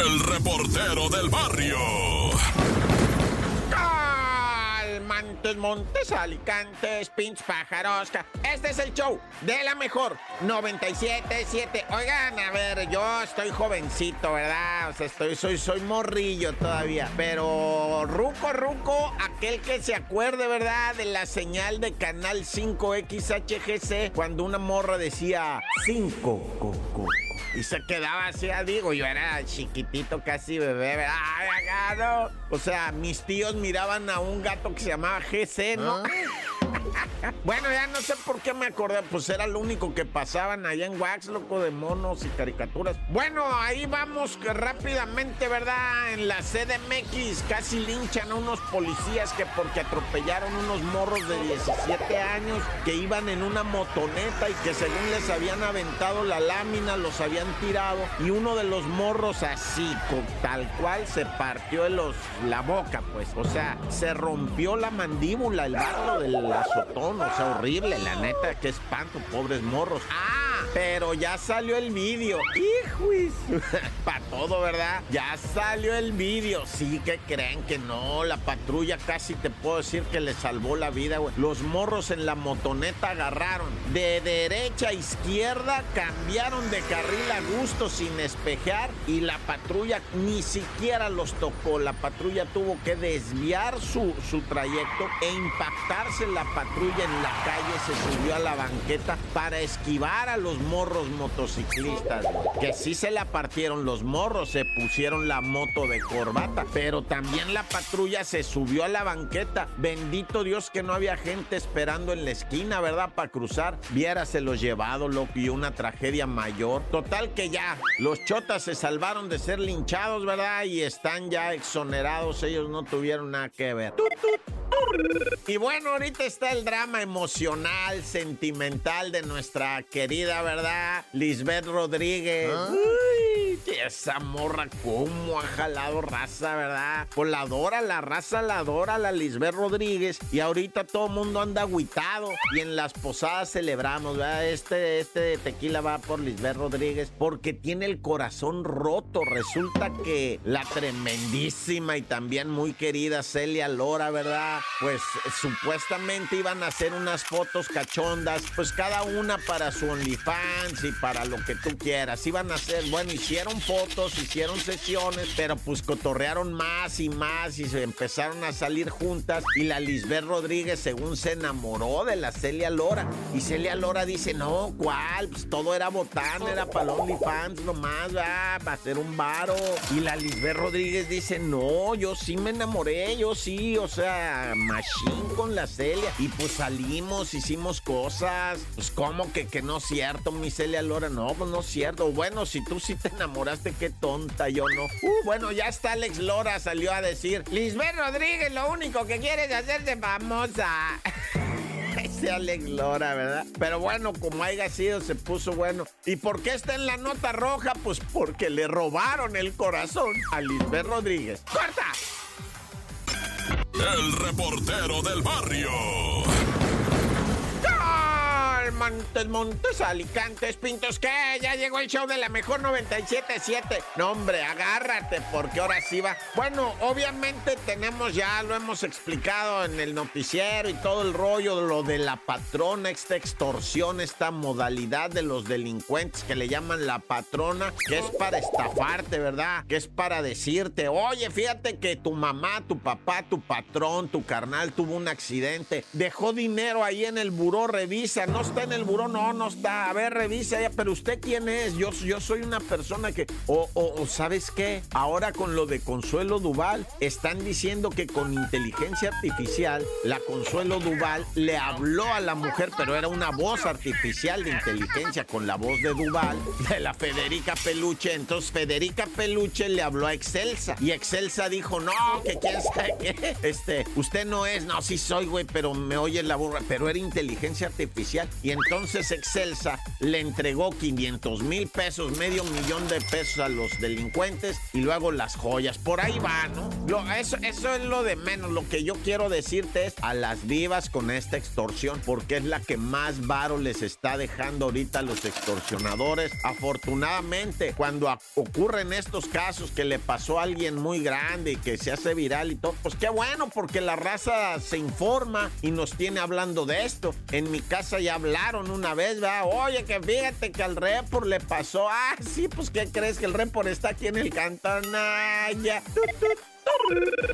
el 0.00 0.20
reportero 0.20 1.08
del 1.08 1.28
barrio. 1.28 1.76
Montes, 5.08 5.56
Montes, 5.56 6.12
Alicantes, 6.12 7.10
Pinch, 7.10 7.42
Pájaros. 7.42 8.10
Este 8.42 8.70
es 8.70 8.78
el 8.78 8.92
show 8.94 9.18
de 9.42 9.64
la 9.64 9.74
mejor 9.74 10.16
97.7. 10.42 11.84
Oigan, 11.90 12.38
a 12.38 12.50
ver, 12.50 12.88
yo 12.90 13.22
estoy 13.22 13.50
jovencito, 13.50 14.32
¿verdad? 14.32 14.90
O 14.90 14.92
sea, 14.92 15.06
estoy, 15.06 15.36
soy, 15.36 15.58
soy 15.58 15.80
morrillo 15.80 16.52
todavía. 16.54 17.10
Pero 17.16 18.04
ruco, 18.06 18.52
ruco, 18.52 19.12
aquel 19.20 19.60
que 19.60 19.82
se 19.82 19.94
acuerde, 19.94 20.46
¿verdad? 20.46 20.94
De 20.94 21.06
la 21.06 21.26
señal 21.26 21.80
de 21.80 21.92
Canal 21.94 22.44
5 22.44 22.94
XHGC 23.08 24.12
cuando 24.14 24.44
una 24.44 24.58
morra 24.58 24.98
decía 24.98 25.60
5, 25.86 26.40
y 27.58 27.64
se 27.64 27.82
quedaba 27.82 28.28
así, 28.28 28.50
ah, 28.50 28.62
digo, 28.62 28.92
yo 28.92 29.04
era 29.04 29.44
chiquitito, 29.44 30.22
casi 30.22 30.58
bebé. 30.60 31.04
Ay, 31.04 31.96
no. 31.98 32.30
O 32.50 32.58
sea, 32.58 32.92
mis 32.92 33.22
tíos 33.22 33.56
miraban 33.56 34.08
a 34.08 34.20
un 34.20 34.42
gato 34.42 34.72
que 34.74 34.80
se 34.80 34.88
llamaba 34.90 35.20
GC, 35.20 35.76
¿no? 35.76 36.04
Ah. 36.04 36.47
Bueno, 37.44 37.68
ya 37.70 37.86
no 37.88 38.00
sé 38.00 38.14
por 38.24 38.40
qué 38.40 38.54
me 38.54 38.66
acordé, 38.66 39.02
pues 39.10 39.28
era 39.28 39.46
lo 39.46 39.60
único 39.60 39.94
que 39.94 40.04
pasaban 40.04 40.66
allá 40.66 40.86
en 40.86 41.00
Wax, 41.00 41.26
loco, 41.26 41.60
de 41.60 41.70
monos 41.70 42.24
y 42.24 42.28
caricaturas. 42.28 42.96
Bueno, 43.10 43.44
ahí 43.52 43.86
vamos 43.86 44.38
rápidamente, 44.44 45.48
¿verdad? 45.48 46.12
En 46.12 46.28
la 46.28 46.38
CDMX 46.42 47.42
casi 47.48 47.80
linchan 47.80 48.30
a 48.30 48.34
unos 48.34 48.60
policías 48.72 49.32
que 49.32 49.46
porque 49.56 49.80
atropellaron 49.80 50.54
unos 50.54 50.80
morros 50.82 51.28
de 51.28 51.42
17 51.42 52.18
años 52.18 52.62
que 52.84 52.94
iban 52.94 53.28
en 53.28 53.42
una 53.42 53.62
motoneta 53.62 54.48
y 54.48 54.54
que 54.64 54.74
según 54.74 55.10
les 55.10 55.28
habían 55.30 55.62
aventado 55.62 56.24
la 56.24 56.40
lámina, 56.40 56.96
los 56.96 57.20
habían 57.20 57.52
tirado 57.60 57.98
y 58.20 58.30
uno 58.30 58.54
de 58.54 58.64
los 58.64 58.84
morros 58.86 59.42
así, 59.42 59.92
con, 60.10 60.24
tal 60.42 60.68
cual, 60.80 61.06
se 61.06 61.26
partió 61.26 61.88
los, 61.88 62.14
la 62.46 62.62
boca, 62.62 63.02
pues. 63.12 63.28
O 63.36 63.44
sea, 63.44 63.76
se 63.88 64.14
rompió 64.14 64.76
la 64.76 64.90
mandíbula, 64.90 65.66
el 65.66 65.74
barro 65.74 66.20
de 66.20 66.28
la 66.28 66.40
azotón, 67.08 67.20
o 67.20 67.36
sea, 67.36 67.56
horrible, 67.56 67.98
la 67.98 68.16
neta, 68.16 68.58
qué 68.60 68.68
espanto, 68.68 69.18
pobres 69.30 69.62
morros. 69.62 70.02
¡Ah! 70.10 70.37
Pero 70.74 71.14
ya 71.14 71.38
salió 71.38 71.76
el 71.76 71.90
vídeo. 71.90 72.38
¡Hijos! 72.54 73.32
Para 74.04 74.20
todo, 74.26 74.60
¿verdad? 74.60 75.02
Ya 75.10 75.36
salió 75.36 75.94
el 75.94 76.12
vídeo. 76.12 76.64
Sí 76.66 77.00
que 77.04 77.18
creen 77.26 77.62
que 77.64 77.78
no. 77.78 78.24
La 78.24 78.36
patrulla 78.36 78.98
casi 78.98 79.34
te 79.34 79.50
puedo 79.50 79.78
decir 79.78 80.02
que 80.04 80.20
le 80.20 80.34
salvó 80.34 80.76
la 80.76 80.90
vida, 80.90 81.18
güey. 81.18 81.34
Los 81.36 81.62
morros 81.62 82.10
en 82.10 82.26
la 82.26 82.34
motoneta 82.34 83.10
agarraron. 83.10 83.68
De 83.92 84.20
derecha 84.20 84.88
a 84.88 84.92
izquierda 84.92 85.82
cambiaron 85.94 86.70
de 86.70 86.80
carril 86.82 87.30
a 87.32 87.40
gusto 87.58 87.88
sin 87.88 88.18
espejear. 88.20 88.90
Y 89.06 89.20
la 89.20 89.38
patrulla 89.38 90.00
ni 90.14 90.42
siquiera 90.42 91.08
los 91.08 91.32
tocó. 91.34 91.78
La 91.78 91.92
patrulla 91.92 92.46
tuvo 92.46 92.76
que 92.84 92.96
desviar 92.96 93.80
su, 93.80 94.14
su 94.28 94.40
trayecto 94.42 95.08
e 95.22 95.32
impactarse 95.32 96.26
la 96.26 96.44
patrulla 96.54 97.04
en 97.04 97.22
la 97.22 97.32
calle. 97.44 97.74
Se 97.86 98.16
subió 98.16 98.34
a 98.34 98.38
la 98.38 98.54
banqueta 98.54 99.16
para 99.32 99.60
esquivar 99.60 100.28
a 100.28 100.36
los 100.36 100.47
morros 100.56 101.08
motociclistas, 101.10 102.24
que 102.60 102.72
sí 102.72 102.94
se 102.94 103.10
la 103.10 103.26
partieron 103.26 103.84
los 103.84 104.02
morros, 104.02 104.50
se 104.50 104.64
pusieron 104.64 105.28
la 105.28 105.40
moto 105.40 105.86
de 105.86 106.00
corbata, 106.00 106.64
pero 106.72 107.02
también 107.02 107.52
la 107.52 107.62
patrulla 107.64 108.24
se 108.24 108.42
subió 108.42 108.84
a 108.84 108.88
la 108.88 109.04
banqueta. 109.04 109.68
Bendito 109.76 110.44
Dios 110.44 110.70
que 110.70 110.82
no 110.82 110.94
había 110.94 111.16
gente 111.16 111.56
esperando 111.56 112.12
en 112.12 112.24
la 112.24 112.30
esquina, 112.30 112.80
¿verdad? 112.80 113.10
Para 113.14 113.28
cruzar. 113.28 113.78
los 114.40 114.60
llevado, 114.60 115.08
loco, 115.08 115.32
y 115.34 115.48
una 115.48 115.74
tragedia 115.74 116.26
mayor. 116.26 116.82
Total 116.90 117.34
que 117.34 117.50
ya, 117.50 117.76
los 117.98 118.24
chotas 118.24 118.62
se 118.62 118.74
salvaron 118.74 119.28
de 119.28 119.38
ser 119.38 119.58
linchados, 119.58 120.24
¿verdad? 120.24 120.64
Y 120.64 120.82
están 120.82 121.30
ya 121.30 121.52
exonerados, 121.52 122.42
ellos 122.42 122.68
no 122.68 122.84
tuvieron 122.84 123.30
nada 123.30 123.48
que 123.48 123.74
ver. 123.74 123.94
Y 125.46 125.56
bueno, 125.56 125.90
ahorita 125.90 126.24
está 126.24 126.52
el 126.52 126.64
drama 126.64 127.00
emocional, 127.00 128.02
sentimental 128.04 129.10
de 129.12 129.22
nuestra 129.22 129.82
querida, 129.82 130.42
¿verdad? 130.42 131.04
Lisbeth 131.12 131.64
Rodríguez. 131.66 132.50
¿Ah? 132.52 132.74
Esa 133.88 134.18
morra, 134.20 134.68
cómo 134.82 135.40
ha 135.40 135.42
jalado 135.42 136.00
raza, 136.00 136.54
¿verdad? 136.56 137.08
Pues 137.14 137.30
la 137.30 137.40
adora, 137.40 137.80
la 137.80 138.00
raza 138.00 138.42
la 138.42 138.58
adora, 138.58 138.98
la 138.98 139.12
Lisbeth 139.12 139.54
Rodríguez. 139.54 140.18
Y 140.30 140.40
ahorita 140.40 140.84
todo 140.84 141.06
el 141.06 141.12
mundo 141.12 141.40
anda 141.40 141.62
agüitado. 141.62 142.30
Y 142.54 142.60
en 142.60 142.76
las 142.76 142.92
posadas 142.92 143.50
celebramos, 143.50 144.16
¿verdad? 144.16 144.46
Este, 144.46 145.00
este 145.00 145.38
tequila 145.38 145.80
va 145.80 145.98
por 145.98 146.20
Lisbeth 146.20 146.56
Rodríguez 146.56 147.10
porque 147.18 147.52
tiene 147.52 147.86
el 147.86 148.00
corazón 148.00 148.64
roto. 148.64 149.22
Resulta 149.24 149.92
que 150.04 150.40
la 150.44 150.64
tremendísima 150.64 151.96
y 151.96 152.02
también 152.02 152.50
muy 152.50 152.72
querida 152.72 153.22
Celia 153.22 153.68
Lora, 153.68 154.10
¿verdad? 154.10 154.60
Pues 154.80 155.00
supuestamente 155.40 156.36
iban 156.36 156.62
a 156.62 156.68
hacer 156.68 156.92
unas 156.92 157.24
fotos 157.24 157.68
cachondas, 157.68 158.42
pues 158.54 158.72
cada 158.72 159.02
una 159.02 159.38
para 159.38 159.72
su 159.72 159.88
OnlyFans 159.88 160.84
y 160.84 160.92
para 161.00 161.24
lo 161.24 161.36
que 161.44 161.54
tú 161.54 161.76
quieras. 161.78 162.26
Iban 162.26 162.50
a 162.52 162.56
hacer, 162.56 162.84
bueno, 162.90 163.12
hicieron 163.12 163.60
fotos, 163.60 163.77
hicieron 164.20 164.58
sesiones, 164.58 165.28
pero 165.36 165.56
pues 165.56 165.82
cotorrearon 165.82 166.52
más 166.52 167.00
y 167.00 167.08
más 167.08 167.58
y 167.58 167.68
se 167.68 167.82
empezaron 167.82 168.42
a 168.44 168.52
salir 168.52 168.90
juntas. 168.90 169.44
Y 169.56 169.64
la 169.64 169.80
Lisbeth 169.80 170.24
Rodríguez, 170.24 170.80
según 170.80 171.16
se 171.16 171.32
enamoró 171.32 172.04
de 172.04 172.16
la 172.16 172.32
Celia 172.32 172.70
Lora. 172.70 173.08
Y 173.34 173.40
Celia 173.40 173.74
Lora 173.74 174.04
dice: 174.04 174.34
No, 174.34 174.74
¿cuál? 174.76 175.28
Pues 175.28 175.48
todo 175.48 175.74
era 175.74 175.88
botán, 175.88 176.42
era 176.42 176.66
para 176.70 176.92
OnlyFans 176.92 177.62
nomás, 177.62 178.16
va, 178.16 178.58
para 178.58 178.72
hacer 178.72 178.98
un 178.98 179.16
varo. 179.16 179.56
Y 179.94 180.00
la 180.00 180.16
Lisbeth 180.16 180.56
Rodríguez 180.56 181.08
dice: 181.08 181.38
No, 181.38 181.94
yo 181.94 182.14
sí 182.14 182.36
me 182.36 182.50
enamoré, 182.50 183.16
yo 183.16 183.34
sí, 183.34 183.76
o 183.76 183.88
sea, 183.88 184.52
machine 184.56 185.34
con 185.36 185.54
la 185.54 185.66
Celia. 185.66 186.12
Y 186.18 186.28
pues 186.28 186.52
salimos, 186.52 187.34
hicimos 187.34 187.80
cosas. 187.80 188.58
Pues, 188.74 188.90
¿cómo 188.90 189.32
que, 189.32 189.46
que 189.46 189.62
no 189.62 189.78
es 189.78 189.84
cierto, 189.84 190.32
mi 190.32 190.50
Celia 190.50 190.82
Lora? 190.82 191.08
No, 191.08 191.34
pues 191.34 191.50
no 191.50 191.60
es 191.60 191.66
cierto. 191.66 192.10
Bueno, 192.12 192.46
si 192.46 192.64
tú 192.64 192.80
sí 192.80 192.94
te 192.94 193.10
qué 193.78 193.90
tonta, 193.90 194.48
yo 194.48 194.64
no. 194.68 194.84
Uh, 194.84 195.24
bueno, 195.24 195.52
ya 195.52 195.66
está 195.66 195.92
Alex 195.92 196.18
Lora, 196.18 196.58
salió 196.58 196.92
a 196.92 197.00
decir: 197.00 197.44
Lisbeth 197.50 197.96
Rodríguez, 197.96 198.52
lo 198.52 198.70
único 198.70 199.06
que 199.06 199.18
quiere 199.18 199.44
es 199.44 199.52
hacerse 199.52 199.96
famosa. 199.96 201.00
Ese 202.02 202.30
Alex 202.30 202.64
Lora, 202.64 203.14
¿verdad? 203.14 203.44
Pero 203.58 203.80
bueno, 203.80 204.12
como 204.12 204.44
haya 204.44 204.68
sido, 204.68 205.00
se 205.00 205.14
puso 205.14 205.52
bueno. 205.52 205.84
¿Y 206.06 206.16
por 206.16 206.42
qué 206.42 206.54
está 206.54 206.74
en 206.74 206.86
la 206.86 206.96
nota 206.96 207.32
roja? 207.32 207.72
Pues 207.82 208.00
porque 208.12 208.50
le 208.50 208.68
robaron 208.68 209.34
el 209.36 209.52
corazón 209.54 210.14
a 210.32 210.40
Lisbeth 210.40 210.86
Rodríguez. 210.86 211.42
¡Corta! 211.52 211.86
El 213.74 214.12
reportero 214.12 215.02
del 215.02 215.22
barrio. 215.22 216.37
Montes, 219.08 219.28
Montes, 219.28 219.80
Alicantes, 219.80 220.56
Pintos, 220.56 220.98
¿qué? 220.98 221.08
Ya 221.40 221.54
llegó 221.54 221.78
el 221.78 221.88
show 221.88 222.06
de 222.06 222.18
la 222.18 222.28
mejor 222.28 222.60
97.7. 222.60 223.82
No, 223.96 224.10
hombre, 224.10 224.42
agárrate, 224.42 225.22
porque 225.32 225.60
ahora 225.60 225.80
sí 225.80 226.02
va. 226.02 226.14
Bueno, 226.34 226.74
obviamente 226.80 227.56
tenemos 227.64 228.14
ya, 228.14 228.42
lo 228.42 228.54
hemos 228.54 228.82
explicado 228.82 229.64
en 229.64 229.80
el 229.80 229.94
noticiero 229.94 230.68
y 230.68 230.74
todo 230.74 231.02
el 231.02 231.14
rollo, 231.14 231.62
lo 231.62 231.82
de 231.82 231.96
la 231.96 232.16
patrona, 232.16 232.90
esta 232.90 233.16
extorsión, 233.16 234.02
esta 234.02 234.30
modalidad 234.30 235.08
de 235.08 235.22
los 235.22 235.46
delincuentes 235.46 236.22
que 236.24 236.36
le 236.36 236.48
llaman 236.48 236.86
la 236.86 236.98
patrona, 236.98 237.72
que 237.88 238.00
es 238.00 238.06
para 238.18 238.36
estafarte, 238.38 239.18
¿verdad? 239.18 239.64
Que 239.68 239.76
es 239.76 239.88
para 239.88 240.20
decirte, 240.20 240.88
oye, 240.88 241.30
fíjate 241.30 241.78
que 241.78 241.96
tu 241.96 242.12
mamá, 242.12 242.62
tu 242.68 242.78
papá, 242.78 243.22
tu 243.22 243.40
patrón, 243.40 244.08
tu 244.08 244.26
carnal 244.26 244.72
tuvo 244.74 244.96
un 244.96 245.08
accidente, 245.08 245.86
dejó 245.94 246.34
dinero 246.34 246.84
ahí 246.84 247.06
en 247.06 247.16
el 247.16 247.30
buró, 247.30 247.68
revisa, 247.68 248.26
no 248.26 248.42
está 248.42 248.64
en 248.64 248.72
el 248.72 248.84
buró, 248.84 248.97
no, 249.06 249.32
no 249.32 249.48
está. 249.48 249.90
A 249.90 249.92
ver, 249.92 250.14
revisa 250.14 250.60
ya, 250.60 250.70
pero 250.70 250.92
usted 250.92 251.20
quién 251.20 251.48
es? 251.48 251.76
Yo, 251.76 251.92
yo 251.92 252.20
soy 252.20 252.42
una 252.42 252.58
persona 252.58 253.12
que, 253.12 253.26
o, 253.46 253.68
o, 253.74 254.06
¿sabes 254.06 254.50
qué? 254.50 254.82
Ahora 254.92 255.32
con 255.32 255.54
lo 255.54 255.66
de 255.66 255.80
Consuelo 255.80 256.40
Duval, 256.40 256.86
están 256.98 257.44
diciendo 257.44 257.90
que 257.90 258.06
con 258.06 258.32
inteligencia 258.32 259.10
artificial, 259.10 259.84
la 260.04 260.18
Consuelo 260.20 260.80
Duval 260.80 261.24
le 261.34 261.56
habló 261.56 262.12
a 262.12 262.20
la 262.20 262.34
mujer, 262.34 262.70
pero 262.76 262.96
era 262.96 263.08
una 263.08 263.30
voz 263.30 263.66
artificial 263.66 264.42
de 264.42 264.50
inteligencia 264.50 265.24
con 265.24 265.46
la 265.46 265.56
voz 265.56 265.80
de 265.82 265.90
Duval, 265.90 266.36
de 266.68 266.80
la 266.80 266.94
Federica 266.94 267.54
Peluche. 267.62 268.14
Entonces 268.14 268.50
Federica 268.50 269.06
Peluche 269.14 269.68
le 269.68 269.82
habló 269.82 270.06
a 270.06 270.14
Excelsa 270.14 270.74
y 270.80 270.90
Excelsa 270.90 271.48
dijo, 271.48 271.78
no, 271.78 271.92
que 272.24 272.38
quién 272.38 272.62
sabe 272.62 272.94
qué, 272.98 273.36
este, 273.42 273.84
usted 273.96 274.26
no 274.26 274.46
es, 274.46 274.64
no, 274.64 274.80
sí 274.82 274.98
soy, 274.98 275.26
güey, 275.26 275.44
pero 275.44 275.74
me 275.74 275.96
oye 275.98 276.22
la 276.22 276.36
burra, 276.36 276.60
pero 276.66 276.88
era 276.88 276.98
inteligencia 276.98 277.66
artificial. 277.68 278.28
Y 278.42 278.50
entonces 278.50 278.87
Excelsa 278.94 279.78
le 280.00 280.20
entregó 280.20 280.70
500 280.70 281.42
mil 281.42 281.68
pesos, 281.68 282.16
medio 282.16 282.44
millón 282.44 282.88
de 282.88 283.00
pesos 283.00 283.38
a 283.40 283.48
los 283.48 283.78
delincuentes 283.80 284.58
y 284.72 284.80
luego 284.80 285.12
las 285.12 285.36
joyas. 285.36 285.78
Por 285.78 286.00
ahí 286.00 286.18
va, 286.18 286.48
¿no? 286.48 287.12
eso, 287.12 287.36
eso 287.42 287.74
es 287.74 287.84
lo 287.84 288.02
de 288.02 288.16
menos. 288.16 288.50
Lo 288.50 288.68
que 288.68 288.84
yo 288.84 288.94
quiero 288.94 289.28
decirte 289.28 289.86
es 289.86 289.94
a 290.00 290.14
las 290.14 290.46
vivas 290.46 290.90
con 290.90 291.10
esta 291.10 291.36
extorsión, 291.36 292.00
porque 292.04 292.38
es 292.38 292.44
la 292.44 292.60
que 292.60 292.76
más 292.76 293.26
varo 293.26 293.58
les 293.58 293.82
está 293.82 294.16
dejando 294.16 294.66
ahorita 294.66 295.00
a 295.00 295.02
los 295.02 295.24
extorsionadores. 295.24 296.32
Afortunadamente, 296.44 297.74
cuando 297.76 298.16
ocurren 298.34 298.92
estos 298.92 299.26
casos 299.26 299.70
que 299.70 299.84
le 299.84 299.98
pasó 299.98 300.38
a 300.38 300.44
alguien 300.44 300.76
muy 300.76 301.00
grande 301.00 301.52
y 301.52 301.56
que 301.56 301.76
se 301.76 301.92
hace 301.92 302.14
viral 302.14 302.52
y 302.52 302.56
todo, 302.56 302.74
pues 302.82 302.94
qué 302.94 303.08
bueno, 303.08 303.48
porque 303.48 303.80
la 303.80 303.96
raza 303.96 304.58
se 304.60 304.78
informa 304.78 305.50
y 305.62 305.70
nos 305.70 305.92
tiene 305.92 306.20
hablando 306.20 306.66
de 306.66 306.84
esto. 306.84 307.14
En 307.32 307.50
mi 307.50 307.60
casa 307.60 308.00
ya 308.00 308.14
hablaron 308.14 308.70
una 308.78 308.94
vez, 308.94 309.20
¿verdad? 309.20 309.44
Oye, 309.52 309.84
que 309.84 310.00
fíjate 310.00 310.52
que 310.52 310.62
al 310.62 310.76
report 310.76 311.26
le 311.26 311.40
pasó. 311.40 311.88
Ah, 311.90 312.14
sí, 312.20 312.48
pues 312.48 312.70
¿qué 312.70 312.88
crees? 312.90 313.18
Que 313.18 313.26
el 313.26 313.34
report 313.34 313.68
está 313.68 313.90
aquí 313.90 314.06
en 314.06 314.16
el 314.16 314.30
cantón. 314.30 314.84
Ah, 314.94 315.48
ya. 315.62 315.82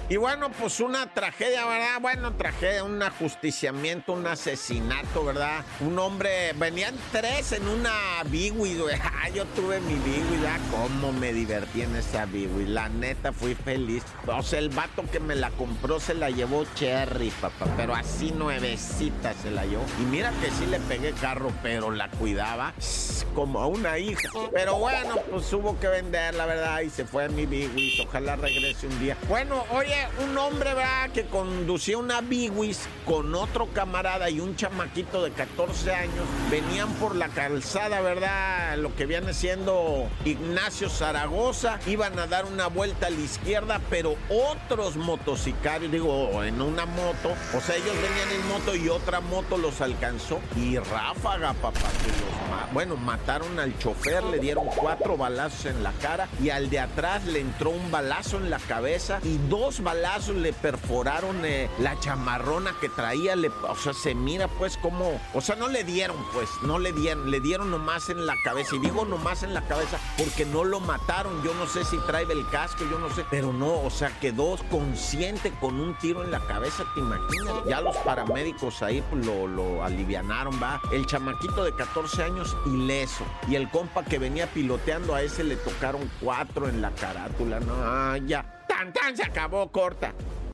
Y 0.08 0.16
bueno, 0.16 0.50
pues 0.50 0.80
una 0.80 1.12
tragedia, 1.12 1.66
¿verdad? 1.66 2.00
Bueno, 2.00 2.34
tragedia, 2.34 2.84
un 2.84 3.02
ajusticiamiento, 3.02 4.12
un 4.12 4.26
asesinato, 4.26 5.24
¿verdad? 5.24 5.64
Un 5.80 5.98
hombre, 5.98 6.52
venían 6.54 6.94
tres 7.10 7.52
en 7.52 7.66
una 7.66 8.22
Biwi, 8.26 8.78
güey. 8.78 8.96
Ah, 9.24 9.30
yo 9.30 9.46
tuve 9.46 9.80
mi 9.80 9.94
Biwi, 9.94 10.36
¿verdad? 10.42 10.60
Cómo 10.70 11.10
me 11.12 11.32
divertí 11.32 11.80
en 11.80 11.96
esa 11.96 12.26
Biwi. 12.26 12.66
La 12.66 12.90
neta, 12.90 13.32
fui 13.32 13.54
feliz. 13.54 14.02
O 14.26 14.42
sea, 14.42 14.58
el 14.58 14.68
vato 14.68 15.04
que 15.10 15.18
me 15.18 15.34
la 15.34 15.50
compró 15.50 15.98
se 15.98 16.12
la 16.12 16.28
llevó 16.28 16.66
Cherry, 16.74 17.30
papá. 17.30 17.66
Pero 17.76 17.94
así 17.94 18.32
nuevecita 18.32 19.32
se 19.32 19.50
la 19.50 19.64
llevó. 19.64 19.84
Y 20.00 20.04
mira 20.04 20.30
que 20.42 20.50
sí 20.50 20.66
le 20.66 20.78
pegué 20.80 21.12
carro, 21.12 21.50
pero 21.62 21.90
la 21.90 22.10
cuidaba 22.10 22.74
como 23.34 23.60
a 23.60 23.66
una 23.66 23.98
hija. 23.98 24.28
Pero 24.52 24.76
bueno, 24.76 25.16
pues 25.30 25.50
hubo 25.52 25.78
que 25.80 25.88
vender, 25.88 26.34
la 26.34 26.44
verdad, 26.44 26.80
y 26.80 26.90
se 26.90 27.04
fue 27.06 27.24
a 27.24 27.28
mi 27.28 27.46
Biwi. 27.46 28.02
Ojalá 28.06 28.36
regrese 28.36 28.86
un 28.86 29.00
día. 29.00 29.16
Bueno, 29.28 29.64
oye, 29.70 30.06
un 30.22 30.36
hombre, 30.36 30.74
¿verdad? 30.74 31.10
Que 31.10 31.24
conducía 31.24 31.96
una 31.96 32.20
Biwis 32.20 32.86
con 33.06 33.34
otro 33.34 33.68
camarada 33.72 34.28
y 34.28 34.38
un 34.38 34.54
chamaquito 34.54 35.24
de 35.24 35.30
14 35.30 35.94
años. 35.94 36.26
Venían 36.50 36.92
por 36.94 37.16
la 37.16 37.28
calzada, 37.30 38.02
¿verdad? 38.02 38.76
Lo 38.76 38.94
que 38.94 39.06
viene 39.06 39.32
siendo 39.32 40.08
Ignacio 40.26 40.90
Zaragoza. 40.90 41.78
Iban 41.86 42.18
a 42.18 42.26
dar 42.26 42.44
una 42.44 42.66
vuelta 42.66 43.06
a 43.06 43.10
la 43.10 43.20
izquierda, 43.20 43.80
pero 43.88 44.14
otros 44.28 44.96
motocicarios, 44.96 45.90
digo, 45.90 46.44
en 46.44 46.60
una 46.60 46.84
moto. 46.84 47.32
O 47.56 47.60
sea, 47.62 47.76
ellos 47.76 47.94
venían 47.94 48.30
en 48.30 48.48
moto 48.48 48.76
y 48.76 48.90
otra 48.90 49.20
moto 49.20 49.56
los 49.56 49.80
alcanzó. 49.80 50.38
Y 50.54 50.76
ráfaga, 50.76 51.54
papá, 51.54 51.80
Bueno, 52.74 52.96
mataron 52.96 53.58
al 53.58 53.78
chofer, 53.78 54.22
le 54.24 54.38
dieron 54.38 54.66
cuatro 54.66 55.16
balazos 55.16 55.64
en 55.64 55.82
la 55.82 55.92
cara 55.92 56.28
y 56.42 56.50
al 56.50 56.68
de 56.68 56.80
atrás 56.80 57.24
le 57.24 57.40
entró 57.40 57.70
un 57.70 57.90
balazo 57.90 58.36
en 58.36 58.50
la 58.50 58.58
cabeza 59.20 59.28
y 59.28 59.38
dos 59.48 59.82
balazos 59.82 60.36
le 60.36 60.52
perforaron 60.52 61.44
eh, 61.44 61.68
la 61.78 61.98
chamarrona 62.00 62.74
que 62.80 62.88
traía. 62.88 63.34
O 63.68 63.76
sea, 63.76 63.92
se 63.92 64.14
mira 64.14 64.48
pues 64.48 64.76
como... 64.76 65.20
O 65.32 65.40
sea, 65.40 65.56
no 65.56 65.68
le 65.68 65.84
dieron 65.84 66.16
pues, 66.32 66.48
no 66.62 66.78
le 66.78 66.92
dieron, 66.92 67.30
le 67.30 67.40
dieron 67.40 67.70
nomás 67.70 68.08
en 68.08 68.26
la 68.26 68.34
cabeza. 68.44 68.76
Y 68.76 68.78
digo 68.78 69.04
nomás 69.04 69.42
en 69.42 69.54
la 69.54 69.62
cabeza 69.62 69.98
porque 70.16 70.44
no 70.44 70.64
lo 70.64 70.80
mataron. 70.80 71.42
Yo 71.42 71.54
no 71.54 71.66
sé 71.66 71.84
si 71.84 71.98
trae 72.06 72.24
el 72.24 72.48
casco, 72.48 72.84
yo 72.90 72.98
no 72.98 73.10
sé. 73.10 73.24
Pero 73.30 73.52
no, 73.52 73.82
o 73.82 73.90
sea, 73.90 74.08
quedó 74.20 74.56
consciente 74.70 75.52
con 75.60 75.80
un 75.80 75.94
tiro 75.98 76.22
en 76.22 76.30
la 76.30 76.40
cabeza, 76.40 76.84
¿te 76.94 77.00
imaginas? 77.00 77.54
Ya 77.68 77.80
los 77.80 77.96
paramédicos 77.98 78.82
ahí 78.82 79.02
pues, 79.10 79.24
lo, 79.26 79.46
lo 79.46 79.82
va. 80.62 80.80
El 80.92 81.06
chamaquito 81.06 81.64
de 81.64 81.74
14 81.74 82.22
años 82.24 82.56
ileso. 82.66 83.24
Y 83.48 83.54
el 83.54 83.70
compa 83.70 84.04
que 84.04 84.18
venía 84.18 84.46
piloteando 84.46 85.14
a 85.14 85.22
ese 85.22 85.44
le 85.44 85.56
tocaron 85.56 86.10
cuatro 86.20 86.68
en 86.68 86.82
la 86.82 86.90
carátula. 86.92 87.60
No, 87.60 87.74
ah, 87.76 88.18
ya. 88.24 88.63
Tan, 88.92 89.16
se 89.16 89.22
acabó 89.22 89.70
corta. 89.70 90.12